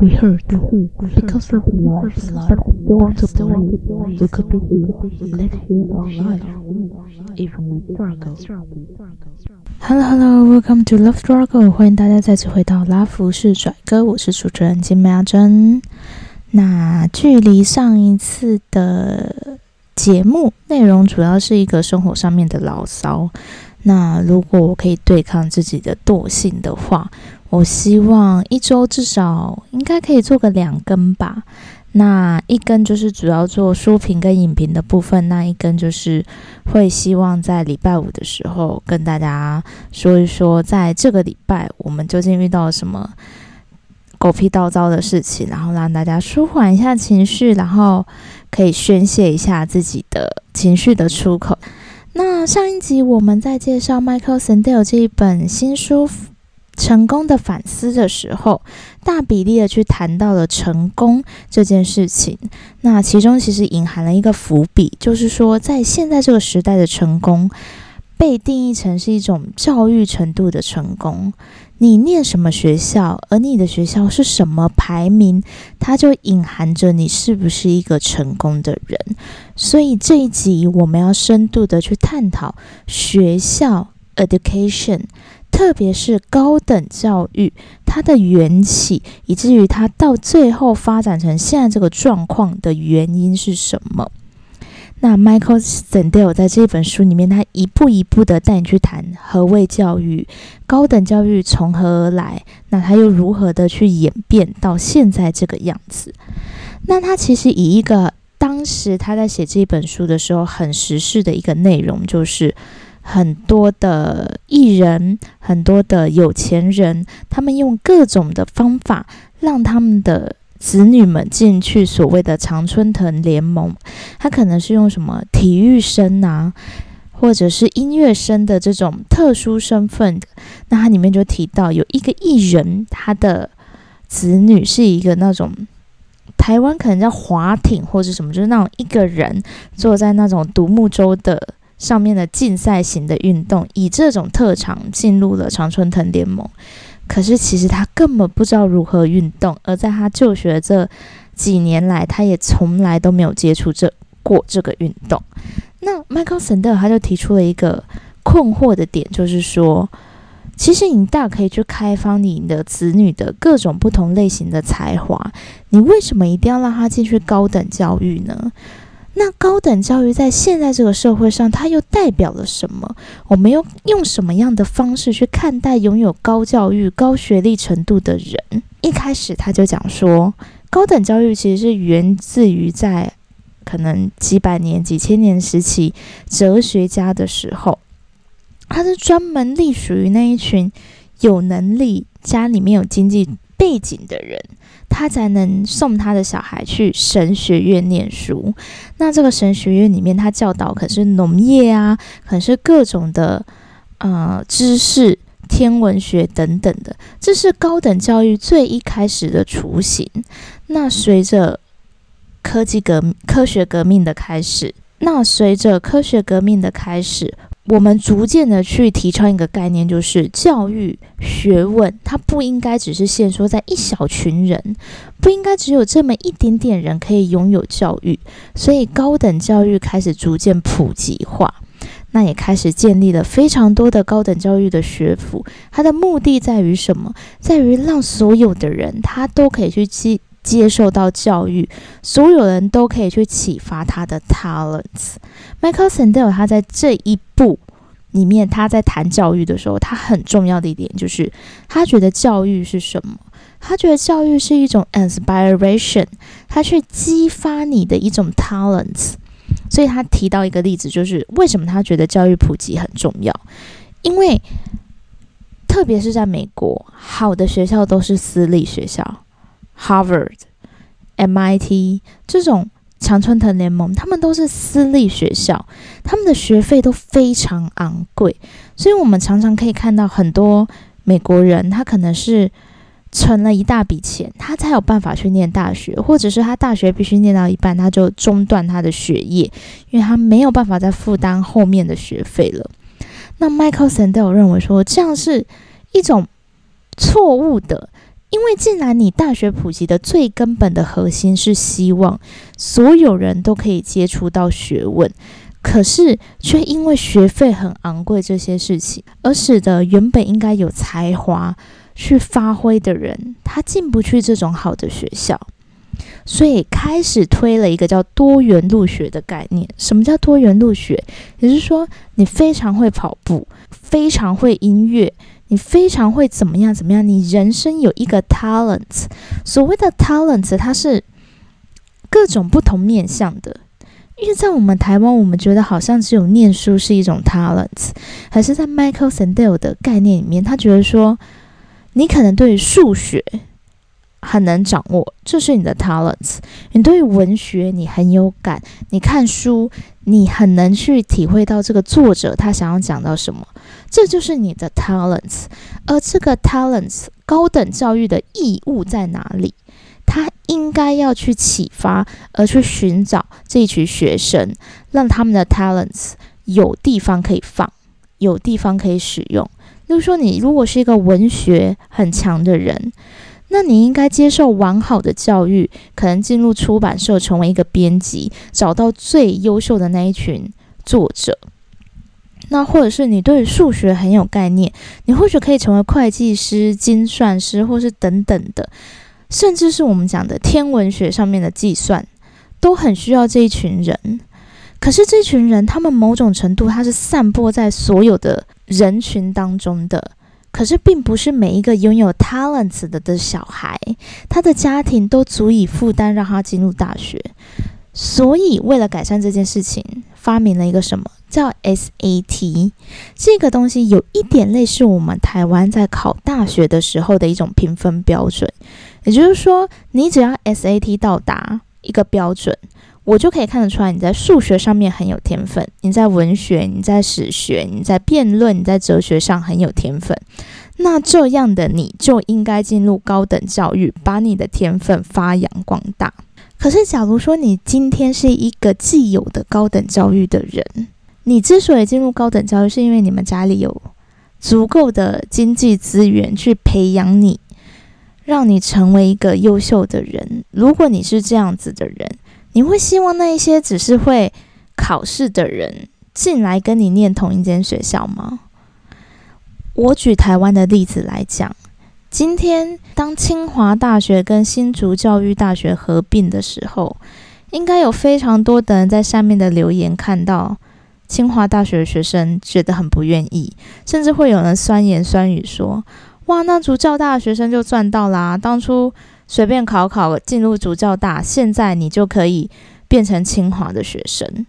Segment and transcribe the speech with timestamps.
[0.00, 0.48] We hurt
[1.14, 2.14] because of love.
[2.14, 3.80] They want to believe
[4.18, 6.40] we could be here, live here our life,
[7.36, 8.88] even in struggle.
[9.80, 11.70] Hello, hello, welcome to Love Struggle.
[11.70, 15.82] 欢迎大家再次回到拉福士拽哥，我是主持人金美阿珍。
[16.52, 19.58] 那距离上一次的
[19.94, 23.28] 节目内容，主要是一个生活上面的牢骚。
[23.82, 27.10] 那如果我可以对抗自己的惰性的话，
[27.50, 31.42] 我希望一周至少应该可以做个两根吧。
[31.92, 36.24] 那一根就是主要做书评跟影评的部分，那一根就是
[36.72, 43.10] 会希望在礼拜五的时候跟大家说一说，在这个礼拜我们究竟遇到了什么
[44.18, 48.06] 狗屁倒灶的事情，然后让大家舒缓一下情绪，然后
[48.52, 51.58] 可以宣泄一下自己的情绪的出口。
[52.12, 56.08] 那上一集我们在介绍 Michael Sandel 这一本新书。
[56.80, 58.62] 成功的反思的时候，
[59.04, 62.38] 大比例的去谈到了成功这件事情。
[62.80, 67.50] 那其中其实隐含了一个伏笔，就是说，在现在这个时代的成功，
[68.16, 71.34] 被定义成是一种教育程度的成功。
[71.82, 75.42] 你念什么学校，而你的学校是什么排名，
[75.78, 78.98] 它就隐含着你是不是一个成功的人。
[79.54, 82.54] 所以这一集我们要深度的去探讨
[82.86, 85.02] 学校 education。
[85.60, 87.52] 特别是高等教育，
[87.84, 94.10] 它的缘起，以至于它到最后发展成现在这个状况的原因是什么？
[95.00, 100.26] 那 Michael Sandel 在这本书里面，他一步一步的带你去谈何谓教育，
[100.66, 106.14] 高等教育从何而来，那他又如何的去演变到现在这个样子？
[106.86, 112.54] 那他其实以一个当时他在写这本书的时候很时事的一个内容，就是。
[113.12, 119.04] 很多的艺人，很多的有钱人，他们用各种的方法
[119.40, 123.74] 让他们的子女们进去所谓的常春藤联盟。
[124.20, 126.52] 他可能是用什么体育生啊，
[127.10, 130.20] 或者是音乐生的这种特殊身份。
[130.68, 133.50] 那它里面就提到有一个艺人，他的
[134.06, 135.50] 子女是一个那种
[136.36, 139.42] 台湾可能叫划艇或者什么，就是那种一个人
[139.74, 141.54] 坐在那种独木舟的。
[141.80, 146.48] 上面的竞赛型的运动，以这种特长进入了常春藤联盟。
[147.08, 150.88] 可是其实他根本不知道如何运动，而在他就学这
[151.34, 153.92] 几年来，他也从来都没有接触这
[154.22, 155.20] 过这个运动。
[155.80, 157.82] 那 Michael Sandel 他就提出了一个
[158.22, 159.88] 困惑的点，就是说，
[160.56, 165.32] 其实你大可以去开发你的子女的各种不同类型的才华，
[165.70, 168.52] 你为什么一定要让他进去高等教育呢？
[169.20, 172.96] 那高等教育在现在这个社会上，它又代表了什么？
[173.28, 178.62] 我们用用什么样的方式去看待拥有高教育、高学历程度的人？
[178.80, 180.32] 一开始他就讲说，
[180.70, 183.12] 高等教育其实是源自于在
[183.62, 185.92] 可能几百年、几千年时期
[186.26, 187.78] 哲学家的时候，
[188.70, 190.72] 他是专门隶属于那一群
[191.20, 193.28] 有能力、家里面有经济
[193.60, 194.40] 背景的人。
[194.92, 198.52] 他才能送他的小孩去神学院念书。
[198.98, 203.42] 那这个神学院里面，他教导可是农业啊，可是各种的
[203.98, 205.16] 呃知识、
[205.48, 206.94] 天文学等等的。
[207.20, 210.04] 这是高等教育最一开始的雏形。
[210.66, 211.60] 那随着
[212.42, 217.32] 科技革科学革命的开始，那随着科学革命的开始。
[217.70, 224.74] 我们逐渐的去提倡一个概念，就是教育学问，它不应该只是限缩在一小群人，
[225.20, 228.18] 不应该只有这么一点点人可以拥有教育。
[228.56, 231.54] 所以高等教育开始逐渐普及化，
[232.10, 235.46] 那也开始建立了非常多的高等教育的学府。
[235.70, 237.14] 它的目的在于什么？
[237.38, 241.68] 在于让所有的人他都可以去接接受到教育，
[242.02, 245.16] 所有人都可以去启发他的 talents。
[245.60, 247.58] Michael Sandel 他在这一步
[248.12, 251.32] 里面，他在谈教育的时候，他很重要的一点就是，
[251.68, 253.16] 他觉得教育是什么？
[253.60, 256.06] 他觉得教育是一种 inspiration，
[256.48, 259.14] 他去激发你的一种 talents。
[259.68, 263.34] 所以他提到一个例子，就是为什么他觉得教育普及很重要？
[264.02, 264.40] 因为
[265.68, 269.04] 特别是在美国，好的学校都是私立学校
[269.80, 270.36] ，Harvard、
[271.16, 272.68] MIT 这种。
[273.02, 275.64] 常春藤联盟，他们都是私立学校，
[276.04, 278.36] 他们的学费都非常昂贵，
[278.76, 280.68] 所以我们常常可以看到很多
[281.04, 282.52] 美国人，他可能是
[283.10, 289.50] 存了一大笔钱，他才有办法去念大学，或者是他大学必须念到一半，他就中断他的学业，
[289.88, 292.70] 因为他没有办法再负担后面的学费了。
[293.38, 295.46] 那 Michael Sandel 认为说，这样是
[295.92, 296.28] 一种
[296.98, 297.88] 错误的。
[298.30, 302.18] 因为既然你大学普及的最根本的核心是希望
[302.56, 305.10] 所有人都可以接触到学问，
[305.60, 311.56] 可是却因为学费很昂贵这些事情，而使得原本应该有才华
[311.94, 315.38] 去发挥的人，他进不去这种好的学校，
[316.24, 319.68] 所以开始推了一个叫多元入学的概念。
[319.76, 321.02] 什么叫多元入学？
[321.40, 325.12] 也就是说，你非常会跑步，非常会音乐。
[325.50, 326.72] 你非常会怎么样？
[326.72, 327.06] 怎么样？
[327.06, 329.06] 你人生有一个 talent，
[329.44, 331.04] 所谓的 talent，它是
[332.08, 333.60] 各种不同面向的。
[334.16, 337.90] 因为在我们台湾，我们觉得好像只有念书是一种 talent，
[338.30, 341.18] 还是在 Michael Sandel 的概念里面，他觉得说，
[341.94, 343.24] 你可能对数学
[344.20, 346.38] 很能掌握，这是你的 talent；
[346.72, 349.70] 你对文学你很有感，你看书
[350.10, 353.46] 你很能去体会到这个作者他想要讲到什么。
[353.88, 355.44] 这就是你的 talents，
[355.86, 359.54] 而这个 talents 高等教育的义务在哪里？
[360.04, 364.52] 他应该要去启发，而去寻找这一群学生，
[364.90, 366.14] 让他们的 talents
[366.44, 367.72] 有地方可以放，
[368.18, 369.48] 有地方可以使用。
[369.86, 372.92] 例如说，你如果是一个文学很强的人，
[373.50, 380.50] 那你应该接受完好的教育，可能进入出版社成为一个编辑，找到最优秀的那一群
[380.84, 381.38] 作者。
[382.48, 384.72] 那或者是你对数学很有概念，
[385.04, 388.68] 你或许可以成为会计师、精算师，或是等等的，
[389.28, 392.04] 甚至是我们讲的天文学上面的计算，
[392.58, 394.20] 都很需要这一群人。
[394.80, 400.12] 可是这群人，他们某种程度他是散播在所有的人群当中的，
[400.52, 403.78] 可是并不是每一个拥有 talents 的的小孩，
[404.28, 407.22] 他的家庭都足以负担让他进入大学。
[407.92, 411.10] 所以为了改善这件事情，发明了一个什么？
[411.28, 412.72] 叫 SAT，
[413.14, 418.52] 这个东西有一点类似我们台湾在考大学的时候的一种评分标准。
[419.04, 422.56] 也就是说，你只要 SAT 到达一个标准，
[423.04, 430.16] 我就可以看得出来你在数学上面很有天分，你在文学、你在史学、你在辩论、你在哲学上很有天分。
[430.76, 436.12] 那这样的你就应该进入高等教育，把你的天分发扬光大。
[436.58, 440.88] 可是，假如说你今天是一个既有的高等教育的人，
[441.24, 443.82] 你之所以进入高等教育，是因为你们家里有
[444.38, 447.40] 足够的经济资源去培养你，
[448.24, 450.44] 让你成为一个优秀的人。
[450.50, 452.10] 如果你是这样子的人，
[452.52, 454.32] 你会希望那一些只是会
[454.76, 458.40] 考试的人进来跟你念同一间学校吗？
[459.74, 461.54] 我举台湾的例子来讲，
[462.10, 466.96] 今天当清华大学跟新竹教育大学合并的时候，
[467.50, 470.56] 应该有非常多的人在下面的留言看到。
[471.08, 473.52] 清华大学的学生觉得很不愿意，
[473.84, 475.84] 甚至会有人酸言酸语说
[476.26, 478.38] ：“哇，那竹教大的学生就赚到啦！
[478.38, 478.94] 当初
[479.32, 482.50] 随便考考进入主教大，现在你就可以
[482.88, 484.44] 变成清华的学生。”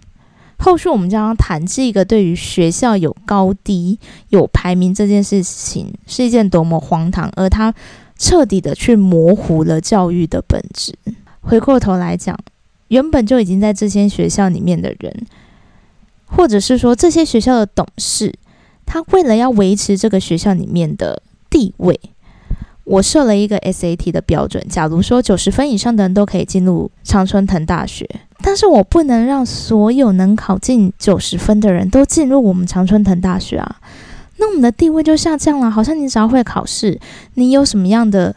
[0.58, 4.00] 后续我们将要谈这个对于学校有高低、
[4.30, 7.72] 有排名这件事情是一件多么荒唐，而他
[8.18, 10.98] 彻底的去模糊了教育的本质。
[11.42, 12.36] 回过头来讲，
[12.88, 15.28] 原本就已经在这间学校里面的人。
[16.26, 18.34] 或者是说，这些学校的董事，
[18.88, 22.00] 他为了要维持这个学校里面的地位，
[22.92, 24.64] 我设了一个 SAT 的标准。
[24.70, 28.08] 假如说九十分以上的人都可以进入常春藤大学，
[28.42, 33.78] 但是我不能让所有能考进九十分的人都进入我们常春藤大学啊，
[34.38, 35.72] 那我们的地位就下降了。
[35.72, 37.00] 好像你只要会考试，
[37.36, 38.36] 你有什么样的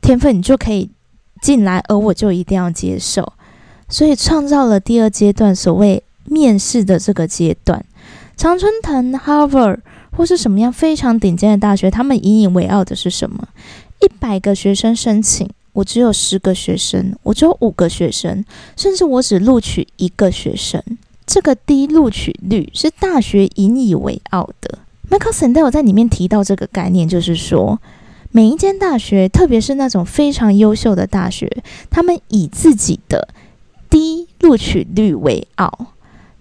[0.00, 0.90] 天分，你就可以
[1.42, 3.32] 进来，而我就一定要接受。
[3.88, 6.02] 所以创造了第二阶段所谓。
[6.28, 7.84] 面试的这个阶段，
[8.36, 9.78] 常春藤、Harvard
[10.10, 13.46] 或是什么样非常顶尖的大学，他们引以为傲的是什么？
[14.00, 18.44] 一百个学生申请，我只有十个学生，我只有五个学生，
[18.76, 20.82] 甚至我只录取一个学生。
[21.26, 24.78] 这个低录取率是大学引以为傲的。
[25.10, 27.80] Michael Sandel 在里面提到这个概念，就是说，
[28.30, 31.50] 每一间大学，特别是那种非常优秀的大学，
[31.90, 33.28] 他们以自己的
[33.90, 35.86] 低录取率为傲。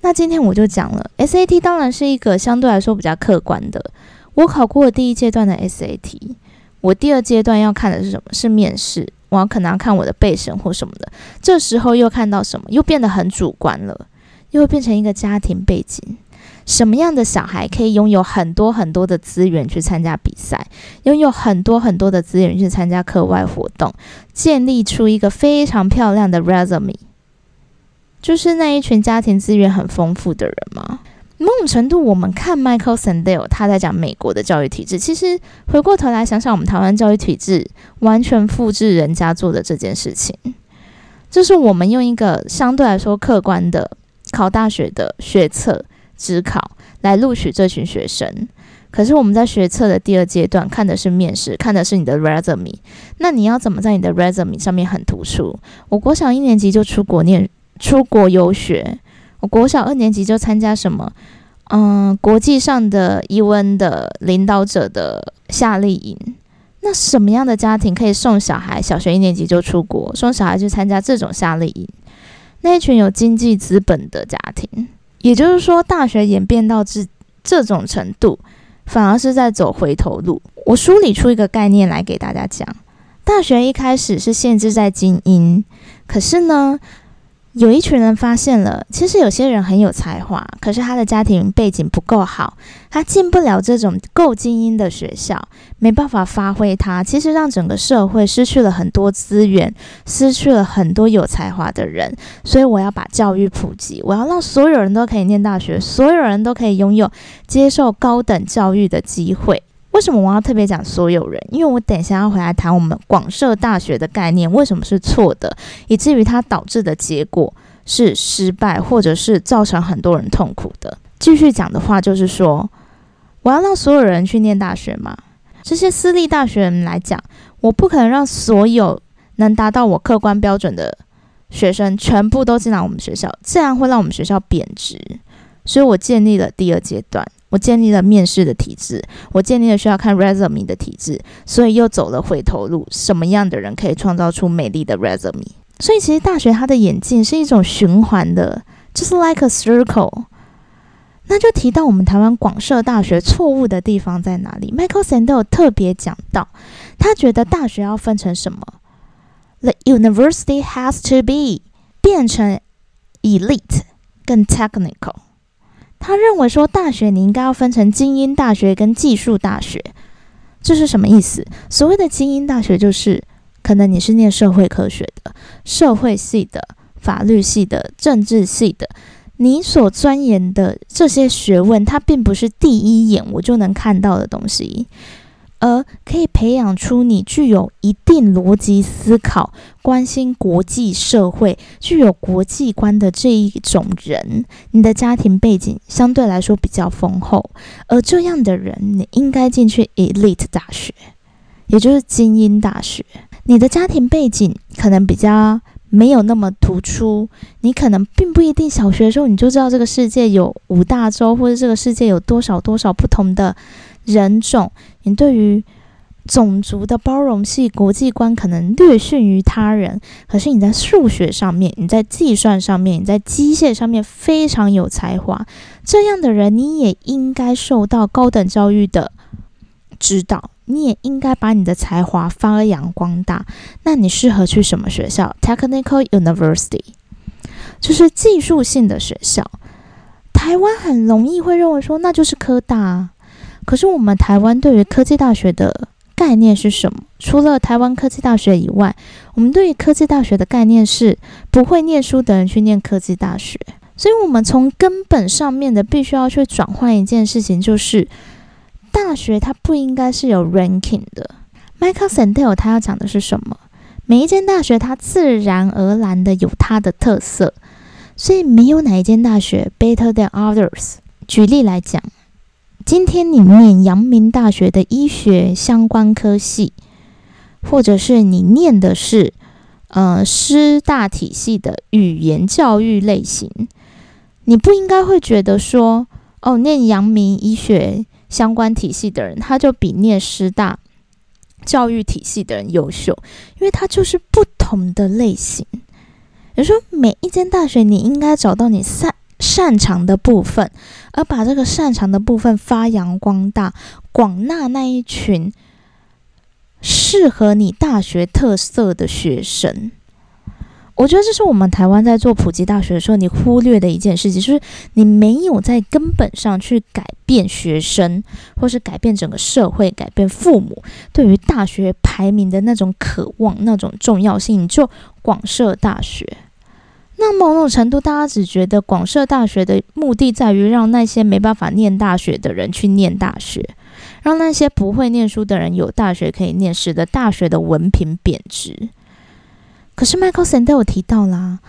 [0.01, 3.91] 那今天我就讲了，SAT 当然是一个相对来说比较客观的。
[4.35, 6.35] 我考过第一阶段的 SAT，
[6.85, 8.31] 我第二阶段要看的是什么？
[8.31, 11.11] 是面试，我可能要看我的背审或什么的。
[11.41, 12.67] 这时候又看到什么？
[12.69, 14.07] 又变得很主观了，
[14.51, 16.17] 又会变成一个家庭背景。
[16.67, 20.67] 什么样的小孩可以拥有很多很多的资源去参加比赛，
[21.03, 23.91] 拥有很多很多的资源去参加课外活动，
[24.31, 26.93] 建立出一个非常漂亮的 resume。
[28.21, 30.99] 就是那一群家庭资源很丰富的人吗？
[31.37, 35.37] 某种程度，我们看 Michael Sandel 他在讲美国的教育体制，其实
[35.67, 37.67] 回过头来想想，我们台湾教育体制
[37.99, 40.33] 完全复制人家做的这件事情，
[41.29, 43.91] 就是我们用一个相对来说客观的
[44.31, 45.83] 考大学的学测、
[46.15, 48.47] 职考来录取这群学生。
[48.89, 52.73] 可是我们在学测的第二阶段看的是面试，看的是你的 resume。
[53.17, 55.53] 那你要怎么在你的 resume 上面很突出？
[55.89, 58.99] 我国小一年级就出国念，出国游学。
[59.45, 61.11] 我国小二年级就参加什么，
[61.69, 66.17] 嗯，国际上的伊温的领导者的夏令营。
[66.81, 71.87] 那什么样的家庭可以送小孩小学一年级就出国，送小孩去参加这种夏令营？
[72.61, 74.87] 那一群有经济资本的家庭。
[75.19, 77.05] 也就是说，大学演变到这
[77.43, 78.39] 这种程度。
[78.87, 80.41] 反而是在走回头路。
[80.65, 82.67] 我梳理出一个概念来给大家讲：
[83.23, 85.63] 大学一开始是限制在精英，
[86.07, 86.79] 可是呢？
[87.57, 92.57] 有一群人发现了，其实有些人很有才华，可是他的家庭背景不够好，
[92.91, 95.41] 他进不了这种够精英的学校，
[95.79, 97.01] 没办法发挥他。
[97.01, 99.73] 其实让整个社会失去了很多资源，
[100.05, 102.13] 失去了很多有才华的人。
[102.43, 107.09] 所以我要把教育普及，我要让所有人都可以念大学，所有人都可以拥有
[107.47, 109.63] 接受高等教育的机会。
[109.95, 111.41] 为什么我要特别讲所有人？
[111.51, 115.55] 因为我等一下要回来谈我们广设大学的概念为什么是错的，
[115.87, 117.53] 以至于它导致的结果
[117.85, 120.97] 是失败，或者是造成很多人痛苦的。
[121.17, 122.69] 继续讲的话就是说，
[123.41, 125.17] 我要让所有人去念大学嘛？
[125.63, 127.17] 这些私立大学人来讲，
[127.61, 129.01] 我不可能让所有
[129.37, 130.97] 能达到我客观标准的
[131.49, 134.99] 学生全部都进来我们学校，这样会让我们学校贬值。
[135.63, 137.25] 所以我建立了第二阶段。
[137.49, 142.87] 我建立了面试的体制，我建立了需要看 resume 的体制，所以又走了回头路。
[142.91, 145.47] 什么样的人可以创造出美丽的 resume？
[145.79, 150.23] 所以其实大学它的演进是一种循环的，就是 like a circle。
[151.27, 156.47] 那就提到我们台湾广设大学错误的地方在哪里？Michael Sandel 特别讲到，
[156.99, 158.59] 他觉得大学要分成什么
[159.61, 161.63] ？The university has to be
[161.99, 162.59] 变成
[163.23, 163.81] elite
[164.25, 165.15] 更 technical。
[166.07, 169.83] 他认为说，大学你应该要分成精英大学跟技术大学，
[170.61, 171.43] 这是什么意思？
[171.67, 173.23] 所谓的精英大学，就是
[173.63, 175.33] 可能你是念社会科学的、
[175.63, 176.61] 社会系的、
[176.95, 178.87] 法律系的、政治系的，
[179.37, 184.85] 你所钻研的这些学问，它并不是第一眼我就能看到的东西。
[185.59, 197.49] 而可以培养出你具有一定逻辑思考、关心国际社会、具有国际观的这一种人，你的家庭背景相对来说比较丰厚，
[197.87, 200.93] 而这样的人，你应该进去 elite 大学，
[201.67, 203.03] 也就是精英大学。
[203.45, 207.29] 你的家庭背景可能比较没有那么突出，
[207.61, 213.55] 你可能并不一定小学的时候你就知道这个世界有五大洲，或者这个世界有多少多少不同的。
[214.05, 214.71] 人种，
[215.03, 215.63] 你对于
[216.27, 225.45] 种族的包容性、国际观可能略逊于他人，可是你在数学上面、你在计算上面、你在机械上面非常有才华，
[225.83, 229.11] 这样的人你也应该受到高等教育的
[229.99, 233.45] 指导，你也应该把你的才华发扬光大。
[233.83, 236.81] 那你适合去什么学校？Technical University，
[237.79, 239.43] 就是技术性的学校。
[240.33, 243.09] 台湾很容易会认为说，那就是科大。
[243.65, 246.99] 可是我们台湾对于科技大学的概念是什么？
[247.19, 248.95] 除了台湾科技大学以外，
[249.33, 251.17] 我们对于科技大学的概念是
[251.51, 253.59] 不会念书的人去念科技大学。
[253.97, 258.07] 所以，我们从根本上面的必须要去转换一件事情，就是
[258.91, 261.29] 大学它不应该是有 ranking 的。
[261.79, 263.57] Michael Sandel 他要讲的是什么？
[264.05, 267.53] 每一间大学它自然而然的有它的特色，
[268.15, 270.95] 所以没有哪一间大学 better than others。
[271.27, 272.01] 举例来讲。
[272.85, 276.71] 今天你念阳明大学的医学相关科系，
[277.63, 279.33] 或者是你念的是
[279.87, 283.49] 呃师大体系的语言教育类型，
[284.43, 286.05] 你不应该会觉得说，
[286.41, 290.77] 哦，念阳明医学相关体系的人，他就比念师大
[291.65, 293.17] 教育体系的人优秀，
[293.59, 295.65] 因为他就是不同的类型。
[296.53, 299.15] 你说，每一间大学，你应该找到你三。
[299.39, 300.71] 擅长的部分，
[301.11, 303.73] 而把这个擅长的部分发扬光大，
[304.11, 305.51] 广纳那一群
[306.81, 309.91] 适合你大学特色的学生。
[310.95, 314.61] 我觉得这是我们台湾在做普及大学的时候，你忽略的一件事情，就是
[314.93, 318.23] 你没有在根本上去改变学生，
[318.55, 324.89] 或是改变整个社会，改变父母对于大学排名的那种渴望、那种重要性，就
[325.21, 326.25] 广设大学。
[327.17, 333.67] 那某种程度，大家只觉得广设大学的目的在于让那些没办法念大学的人去念大学，
[334.21, 338.89] 让那些不会念书的人有大学可以念，使得大学的文凭贬值。
[339.95, 341.59] 可是 Michael Sandel 提到啦，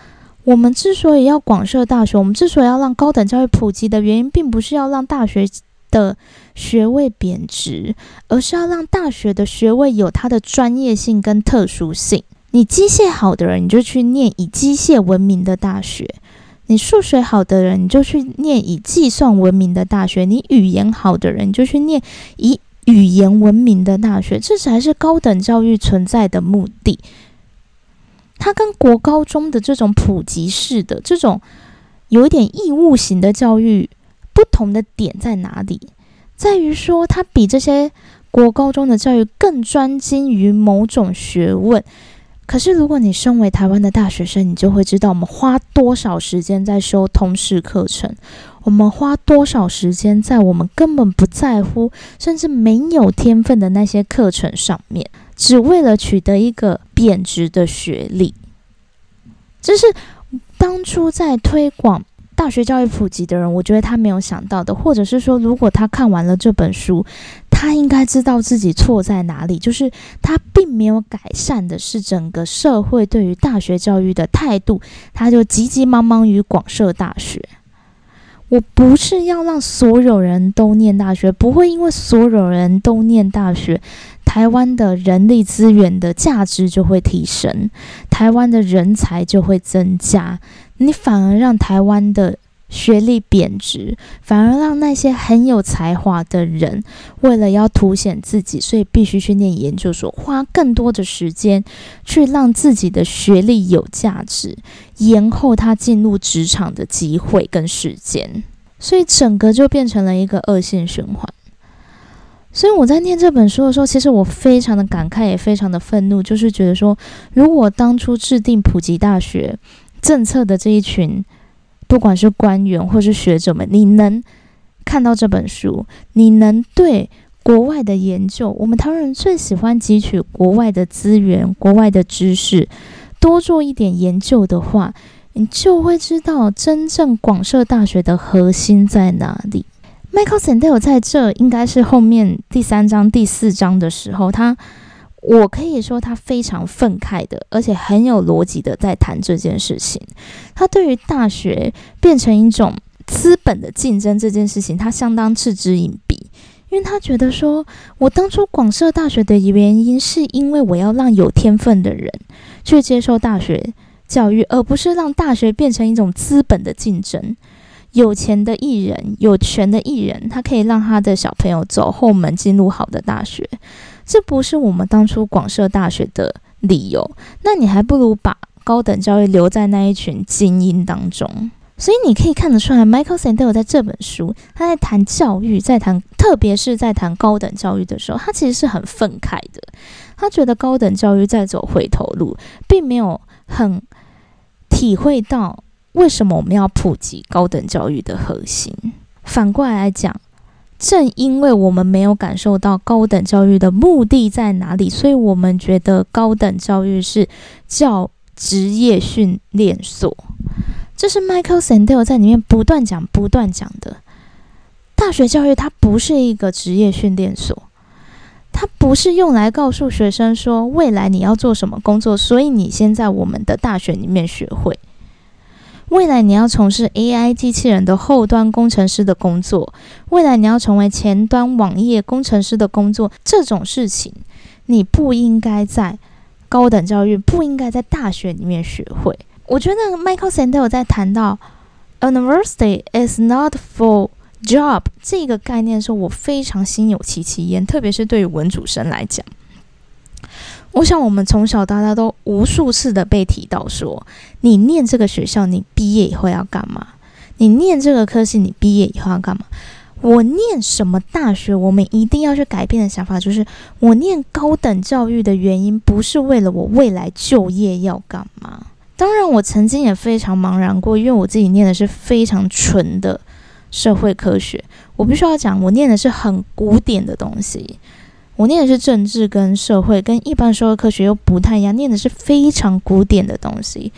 [0.43, 5.47] 我们之所以要广设大学，我们之所以要让高等教育普及的原因，并不是要让大学
[5.89, 6.17] 的
[6.55, 7.95] 学位贬值，
[8.27, 12.21] 而是要让大学的学位有它的专业性跟特殊性。
[12.57, 16.07] 你机械好的人，你就去念以机械闻名的大学；
[16.65, 22.01] 你数学好的人，你就去念以计算闻名的大学；你语言好的人，就去念
[22.37, 24.39] 以语言闻名的大学。
[24.39, 26.97] 这才是高等教育存在的目的。
[28.39, 31.39] 它跟国高中的这种普及式的、这种
[32.09, 33.87] 有一点义务型的教育
[34.33, 35.79] 不同的点在哪里？
[36.35, 37.91] 在于说，它比这些
[38.31, 41.83] 国高中的教育更专精于某种学问。
[42.47, 48.15] 可是，如果你身为台湾的大学生，你就会知道，我们花多少时间在修通识课程，
[48.63, 55.05] 我们花多少时间在我们根本不在乎，甚至没有天分的那些课程上面。
[55.35, 58.33] 只为了取得一个贬值的学历，
[59.61, 59.85] 这是
[60.57, 62.03] 当初在推广
[62.37, 67.03] 大学教育普及的人，我觉得他没有想到的，或者是说，如果他看完了这本书，
[67.49, 69.91] 他应该知道自己错在哪里，就是
[70.21, 74.79] 他并没有改善的是整个社会对于大学教育的态度，
[75.15, 77.41] 他就急急忙忙于广设大学。
[78.49, 83.81] 我不是要让所有人都念大学，不会因为所有人都念大学。
[84.23, 87.69] 台湾的人力资源的价值就会提升，
[88.09, 90.39] 台湾的人才就会增加，
[90.77, 92.37] 你反而让台湾的
[92.69, 96.83] 学历贬值，反而让那些很有才华的人，
[97.21, 101.63] 为了要凸显自己，所以必须去念研究所，花更多的时间
[102.03, 104.57] 去让自己的学历有价值，
[104.97, 108.43] 延后他进入职场的机会跟时间，
[108.79, 111.25] 所以整个就变成了一个恶性循环。
[112.51, 116.97] 所以我在念这本书的时候，其实我非常的感慨，也非常的愤怒，就是觉得说，
[117.33, 119.55] 如果当初制定普及大学
[120.01, 121.23] 政策的这一群，
[121.87, 124.23] 不管是官员或是学者们，你能
[124.85, 127.09] 看到这本书，你能对
[127.43, 132.67] 国外的研究，我们台湾人最喜欢汲取国外的资源、国外的知识，
[133.19, 134.93] 多做一点研究的话，
[135.33, 139.65] 你就会知道真正广设大学的核心在哪里。
[140.13, 144.57] Michael Sandel 在这应该是后面第三章、第四章的时候，他
[145.27, 150.01] 我可以说他非常愤慨的，而且很有逻辑的在谈这件事情。
[150.55, 152.73] 他对于大学变成一种
[153.05, 156.15] 资本的竞争这件事情，他相当嗤之以鼻，
[156.69, 157.65] 因为他觉得说，
[157.97, 162.09] 我当初广设大学的原因，是因为我要让有天分的人
[162.63, 163.73] 去接受大学
[164.07, 167.35] 教育，而不是让大学变成一种资本的竞争。
[167.91, 173.49] 有钱的艺人，有权的艺人，他可以让他的小朋友走后门进入好的大学，
[174.07, 177.11] 这不是我们当初广设大学的理由。
[177.43, 181.51] 那你还不如把高等教育留在那一群精英当中。
[181.77, 189.61] 所以你可以看得出来，Michael Sandel 在这本书，他在谈教育，在谈，特别是在谈高等教育的时候，他其实是很愤慨的。
[190.15, 192.35] 他觉得高等教育在走回头路，
[192.67, 193.79] 并没有很
[194.69, 195.63] 体会到。
[195.93, 198.71] 为什么我们要普及高等教育的核心？
[199.23, 200.15] 反过来讲，
[200.79, 207.27] 正因为我们没有感受到高等教育的目的在哪里，所以我们觉得高等教育是
[207.67, 210.15] 教职业训练所。
[210.95, 213.97] 这是 Michael Sandel 在里面不断讲、不断讲的。
[214.95, 217.63] 大学教育它不是一个职业训练所，
[218.51, 224.77] 它不是用来告诉学生说未来你要做什么工作，所以你先在我们的大学里面学会。
[225.89, 229.73] 未来你要从事 AI 机器人的后端工程师的工作，
[230.09, 234.13] 未来你要成为前端网页工程师的工作，这种事情
[234.65, 235.97] 你不应该在
[236.49, 239.17] 高等教育，不应该在大学里面学会。
[239.45, 241.39] 我觉得 Michael Sandel 在谈到
[242.01, 244.09] University is not for
[244.43, 249.25] job 这个概念的时候，我非常心有戚戚焉，特别是对于文主生来讲。
[250.71, 254.05] 我想，我们从小到大都无数次的被提到说，
[254.41, 256.87] 你念这个学校，你毕业以后要干嘛？
[257.37, 259.45] 你念这个科系，你毕业以后要干嘛？
[260.01, 261.55] 我念什么大学？
[261.55, 263.43] 我们一定要去改变的想法就是，
[263.79, 268.67] 我念高等教育的原因不是为了我未来就业要干嘛。
[268.95, 273.19] 当然，我曾经也非常茫然过，因为我自己念的是非常纯的
[273.71, 274.63] 社会科学，
[274.95, 277.79] 我必须要讲，我念的是很古典的东西。
[278.37, 283.91] 我念的是政治跟社会，跟一般社会科学又不太一样，念的是非常古典的东西。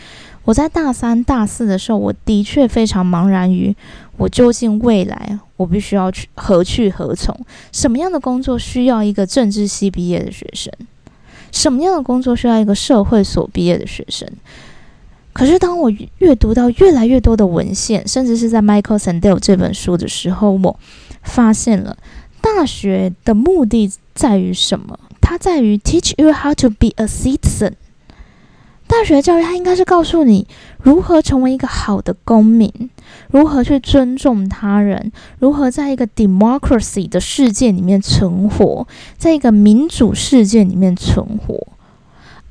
[0.44, 3.76] 我在大三、大四的时候，我的确非常茫然于
[4.16, 7.38] 我究竟未来我必须要去何去何从，
[7.70, 10.72] 什么样的工作需要一个政治系毕业的学生，
[11.52, 14.26] 什么样的工作需要一个社会所毕业的学生。
[15.34, 20.76] 可是当我阅读到越来越多的文献，甚至是在 Michael Sandel 这本书的时候，我
[21.22, 21.96] 发现了
[22.60, 25.00] 大学的目的在于什么？
[25.18, 27.72] 它在于 teach you how to be a citizen。
[28.86, 30.46] 大学教育，它应该是告诉你
[30.82, 32.70] 如何成为一个好的公民，
[33.30, 41.66] 如何去尊重他人，如何在一个 democracy 的世界里面存活，在一个民主世界里面存活，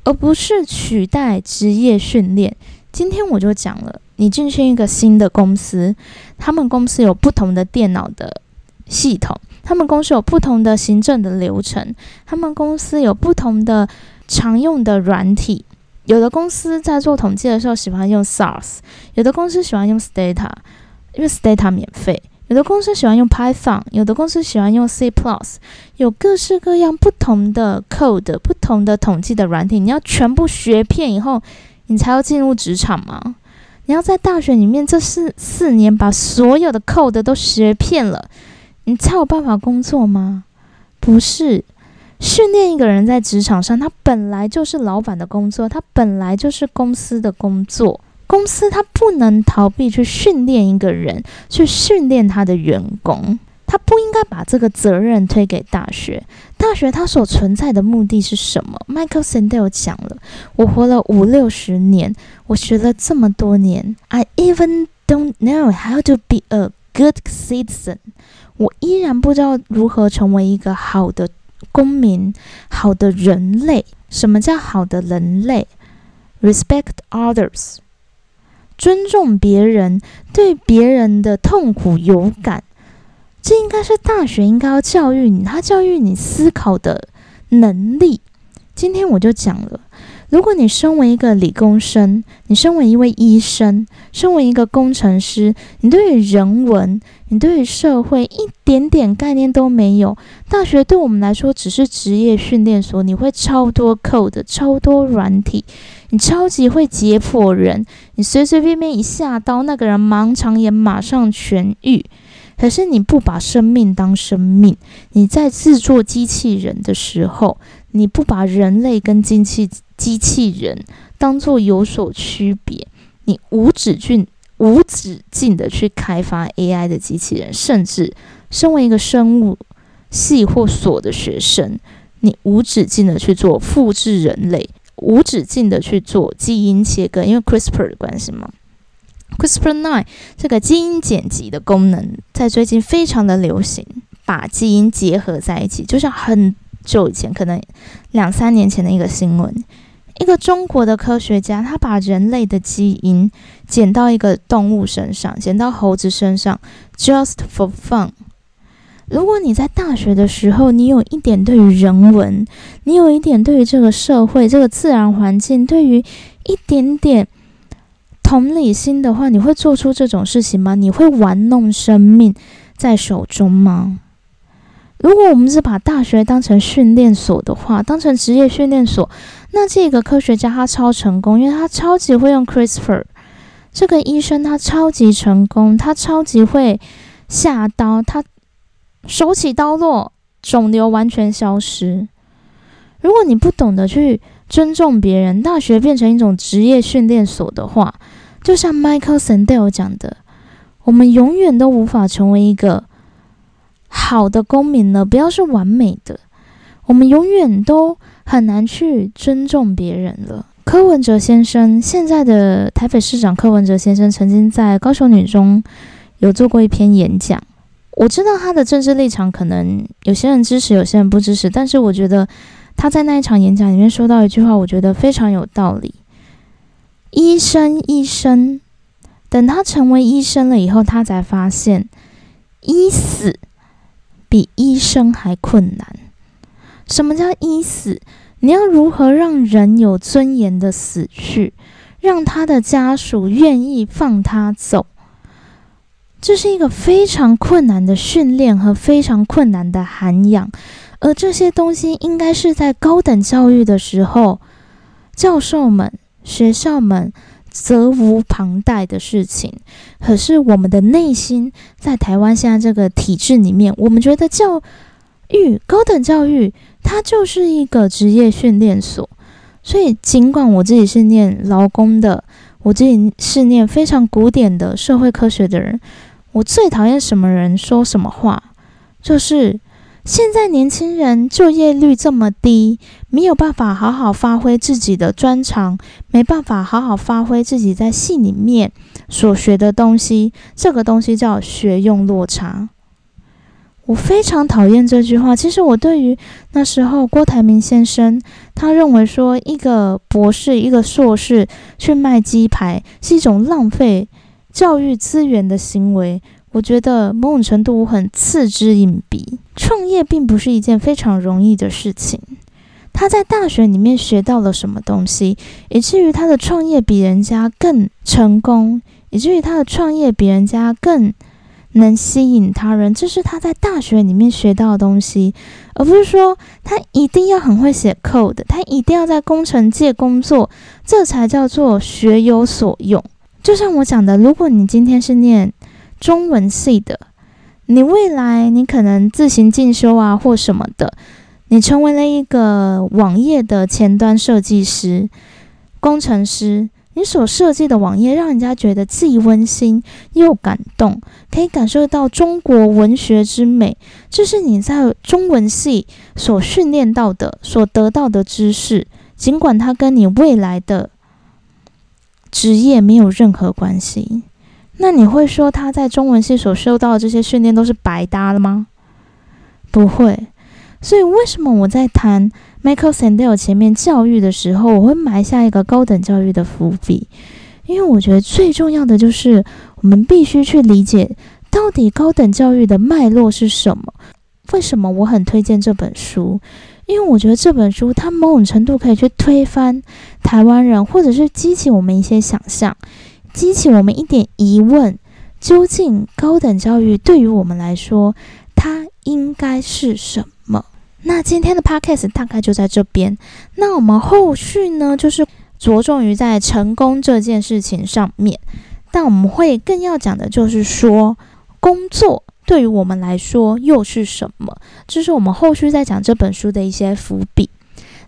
[0.02, 2.56] 而不是取代职业训练。
[2.90, 5.94] 今天我就讲了，你进去一个新的公司，
[6.36, 8.42] 他们公司有不同的电脑的
[8.88, 11.94] 系统，他们公司有不同的行政的流程，
[12.26, 13.88] 他们公司有不同的
[14.26, 15.64] 常用的软体。
[16.06, 18.78] 有的公司在做统计的时候喜欢用 SaaS，
[19.14, 20.50] 有的公司喜欢用 Stata，
[21.14, 22.16] 因为 Stata 免费；
[22.48, 25.56] 有的公司喜欢用 Python，有的公司喜欢用 C Plus，
[25.98, 29.78] 有各式各样不同的 code，不同的统计的软体。
[29.78, 31.40] 你要全部学遍以后，
[31.86, 33.36] 你才要进入职场吗？
[33.86, 38.28] 你要在大学里面这四四年把所有的 code 都学遍了，
[38.90, 40.42] 你才有办法工作吗？
[40.98, 41.64] 不是。
[42.18, 48.00] 训练一个人在职场上，他本来就是老板的工作，他本来就是公司的工作。
[48.26, 53.38] 公司他不能逃避去训练一个人，去训练他的员工。
[53.64, 56.20] 他不应该把这个责任推给大学。
[56.56, 60.16] 大学它所存在的目的是什么？Michael Sandel 讲了：
[60.56, 62.12] 我活了五六十年，
[62.48, 67.98] 我学了这么多年，I even don't know how to be a good citizen。
[68.60, 71.28] 我依然不知道如何成为一个好的。
[71.72, 72.32] 公民，
[72.70, 73.84] 好的人类。
[74.08, 75.68] 什么叫好的人类
[76.40, 77.76] ？Respect others，
[78.78, 80.00] 尊重别人，
[80.32, 82.64] 对别人的痛苦有感。
[83.42, 87.08] 这应该是大学应该要教育你，他教育你思考的
[87.50, 88.22] 能力。
[88.74, 89.80] 今天我就讲了。
[90.30, 100.16] 如果你身为一个理工生，你身为一位医生，身为一个工程师，你对于人文，你对于社会一点点概念都没有，
[100.48, 103.02] 大学对我们来说只是职业训练所。
[103.04, 105.64] 你会超多 code，超多软体，
[106.10, 112.04] 你超级会解剖人，你随随便便一下刀，那个人盲肠炎马上痊愈。
[112.58, 114.76] 可是你不把生命当生命，
[115.12, 117.58] 你在制作机器人的时候，
[117.92, 120.84] 你不把人类跟机器机器人
[121.16, 122.86] 当做有所区别，
[123.24, 124.26] 你无止境、
[124.60, 128.12] 无止境的去开发 AI 的机器人，甚至
[128.50, 129.56] 身为一个生物
[130.10, 131.78] 系或所的学生，
[132.20, 138.50] 你无止境的去做复制人类，无止境的去做基因切割，因为 CRISPR 的关系嘛
[139.38, 140.04] ，CRISPR-9
[140.36, 143.86] 这个基因剪辑的功能在最近非常的流行，
[144.26, 147.58] 把基因结合在一起，就像很久以前，可能
[148.10, 149.64] 两三年前的一个新闻。
[150.20, 153.30] 一个中国的科学家，他把人类的基因
[153.66, 156.60] 剪到一个动物身上，剪到猴子身上
[156.96, 158.10] ，just for fun。
[159.06, 162.46] 如果你在大学的时候，你有一点对于人文，
[162.84, 166.04] 你有一点对于这个社会、这个自然环境，对于
[166.44, 167.26] 一点点
[168.22, 170.74] 同理心的话，你会做出这种事情吗？
[170.74, 172.34] 你会玩弄生命
[172.76, 173.98] 在手中吗？
[175.02, 179.08] 如果我们是把大学当成训练所的话，当成职业训练所，
[179.52, 183.04] 那这个科学家他超成功，因为他超级会用 CRISPR。
[183.72, 186.78] 这个医生他超级成功，他超级会
[187.28, 188.22] 下刀，他
[189.06, 192.06] 手起刀落，肿瘤完全消失。
[193.00, 197.94] 如果你不懂得去尊重别人，大学变成一种职业训练所的话，
[198.42, 200.18] 就像 Michael Sandel 讲的，
[200.84, 202.89] 我们永远都无法成为一个。
[203.92, 206.18] 好的公民呢，不要是完美的，
[206.86, 210.46] 我们永远都很难去尊重别人了。
[210.64, 215.62] 柯文哲先生，现在的台北市长柯文哲先生，曾经在高雄女中
[216.18, 217.42] 有做过一篇演讲。
[217.96, 222.26] 我知道他的政治立场，可能有些人支持，有些人不支持，但是我觉得
[222.76, 225.92] 他在那一场演讲里面说到一句话，我觉得非常有道理。
[227.10, 228.60] 医生，医生，
[229.28, 231.88] 等他成为医生了以后，他才发现
[232.60, 233.36] 医死。
[234.30, 235.94] 比医生还困难。
[236.86, 238.00] 什么叫医死？
[238.38, 241.52] 你要如何让人有尊严的死去，
[242.00, 244.86] 让他的家属愿意放他走？
[246.22, 250.50] 这是一个非常困难的训练和非常困难的涵养，
[251.00, 254.40] 而这些东西应该是在高等教育的时候，
[255.14, 255.92] 教授们、
[256.24, 257.12] 学校们
[257.50, 259.52] 责无旁贷的事情。
[259.98, 264.62] 可是我们的内心，在台湾现在这个体制里面，我们觉得教
[265.28, 269.08] 育、高等教育，它就是一个职业训练所。
[269.62, 272.24] 所以，尽管我自己是念劳工的，
[272.62, 275.78] 我自己是念非常古典的社会科学的人，
[276.32, 278.42] 我最讨厌什么人说什么话，
[279.02, 279.60] 就是
[280.04, 285.78] 现在年轻人就业率这么低，没有办法好好发挥自己的专长，
[286.10, 288.72] 没办法好好发挥自己在戏里面
[289.08, 292.70] 所学的东西，这个东西叫学用落差。
[293.86, 295.34] 我非常讨厌这句话。
[295.34, 296.16] 其实我对于
[296.52, 298.20] 那时候郭台铭先生，
[298.54, 304.08] 他认为说一个博士、一个硕士去卖鸡排是一种浪费
[304.52, 309.38] 教育资源的行为，我觉得某种程度我很嗤之以鼻。
[309.56, 312.20] 创业并不是一件非常容易的事情。
[312.92, 315.36] 他在大学里面学到了什么东西，
[315.68, 321.12] 以至于他的创业比人家更成功，以至于他的创业比人家更。
[321.74, 325.32] 能吸引他人，这是他在大学里面学到的东西，
[325.74, 330.50] 而不是说他一定要很会写 code，他一定要在工程界工作，
[330.84, 333.00] 这才叫做学有所用。
[333.40, 335.52] 就像我讲的，如果你今天是念
[336.00, 336.98] 中文系的，
[337.66, 340.92] 你未来你可能自行进修啊或什么的，
[341.48, 345.08] 你成为了一个网页的前端设计师、
[345.78, 346.70] 工程师。
[346.94, 349.80] 你所设计的网页让人家觉得既温馨
[350.14, 353.76] 又感动，可以感受到中国文学之美。
[354.10, 355.86] 这是你在中文系
[356.16, 360.90] 所训练到的、所得到的知识，尽管它跟你未来的
[362.32, 364.24] 职业没有任何关系。
[364.82, 368.66] 那你会说他在中文系所受到的这些训练都是白搭了吗？
[369.70, 370.28] 不会。
[370.80, 372.30] 所以为什么我在谈
[372.64, 377.06] ？Michael Sandel 前面教育的时候，我会埋下一个高等教育的伏笔，
[377.66, 379.44] 因为我觉得最重要的就是
[379.82, 381.14] 我们必须去理解
[381.50, 383.92] 到底高等教育的脉络是什么。
[384.52, 386.40] 为什么我很推荐这本书？
[386.86, 389.82] 因为我觉得这本书它某种程度可以去推翻
[390.22, 392.74] 台湾人，或者是激起我们一些想象，
[393.32, 394.98] 激起我们一点疑问：
[395.40, 398.14] 究竟高等教育对于我们来说，
[398.54, 400.64] 它应该是什么？
[401.02, 403.16] 那今天的 podcast 大概就在这边。
[403.54, 405.26] 那我们后续呢，就是
[405.58, 408.38] 着重于在成功这件事情上面。
[408.90, 411.16] 但我们会更要讲的就是说，
[411.60, 414.56] 工作对于我们来说又是什么？
[414.86, 417.48] 这是我们后续在讲这本书的一些伏笔。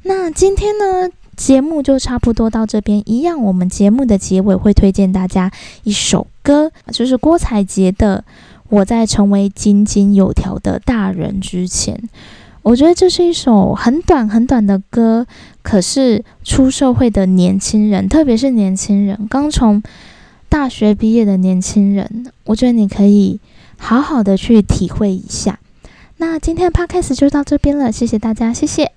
[0.02, 3.02] 那今天呢，节目就差不多到这边。
[3.06, 5.50] 一样，我们节目的结尾会推荐大家
[5.82, 8.24] 一首歌，就是郭采洁的
[8.68, 11.94] 《我在成为井井有条的大人之前》。
[12.62, 15.26] 我觉得这是一首很短很短的歌，
[15.62, 19.82] 可是出社会的年轻人，特别是年轻人刚从
[20.48, 23.40] 大学毕业的年轻人，我觉得你可以
[23.78, 25.58] 好好的去体会一下。
[26.18, 28.92] 那今天的 podcast 就到这边了，谢谢大家，谢谢。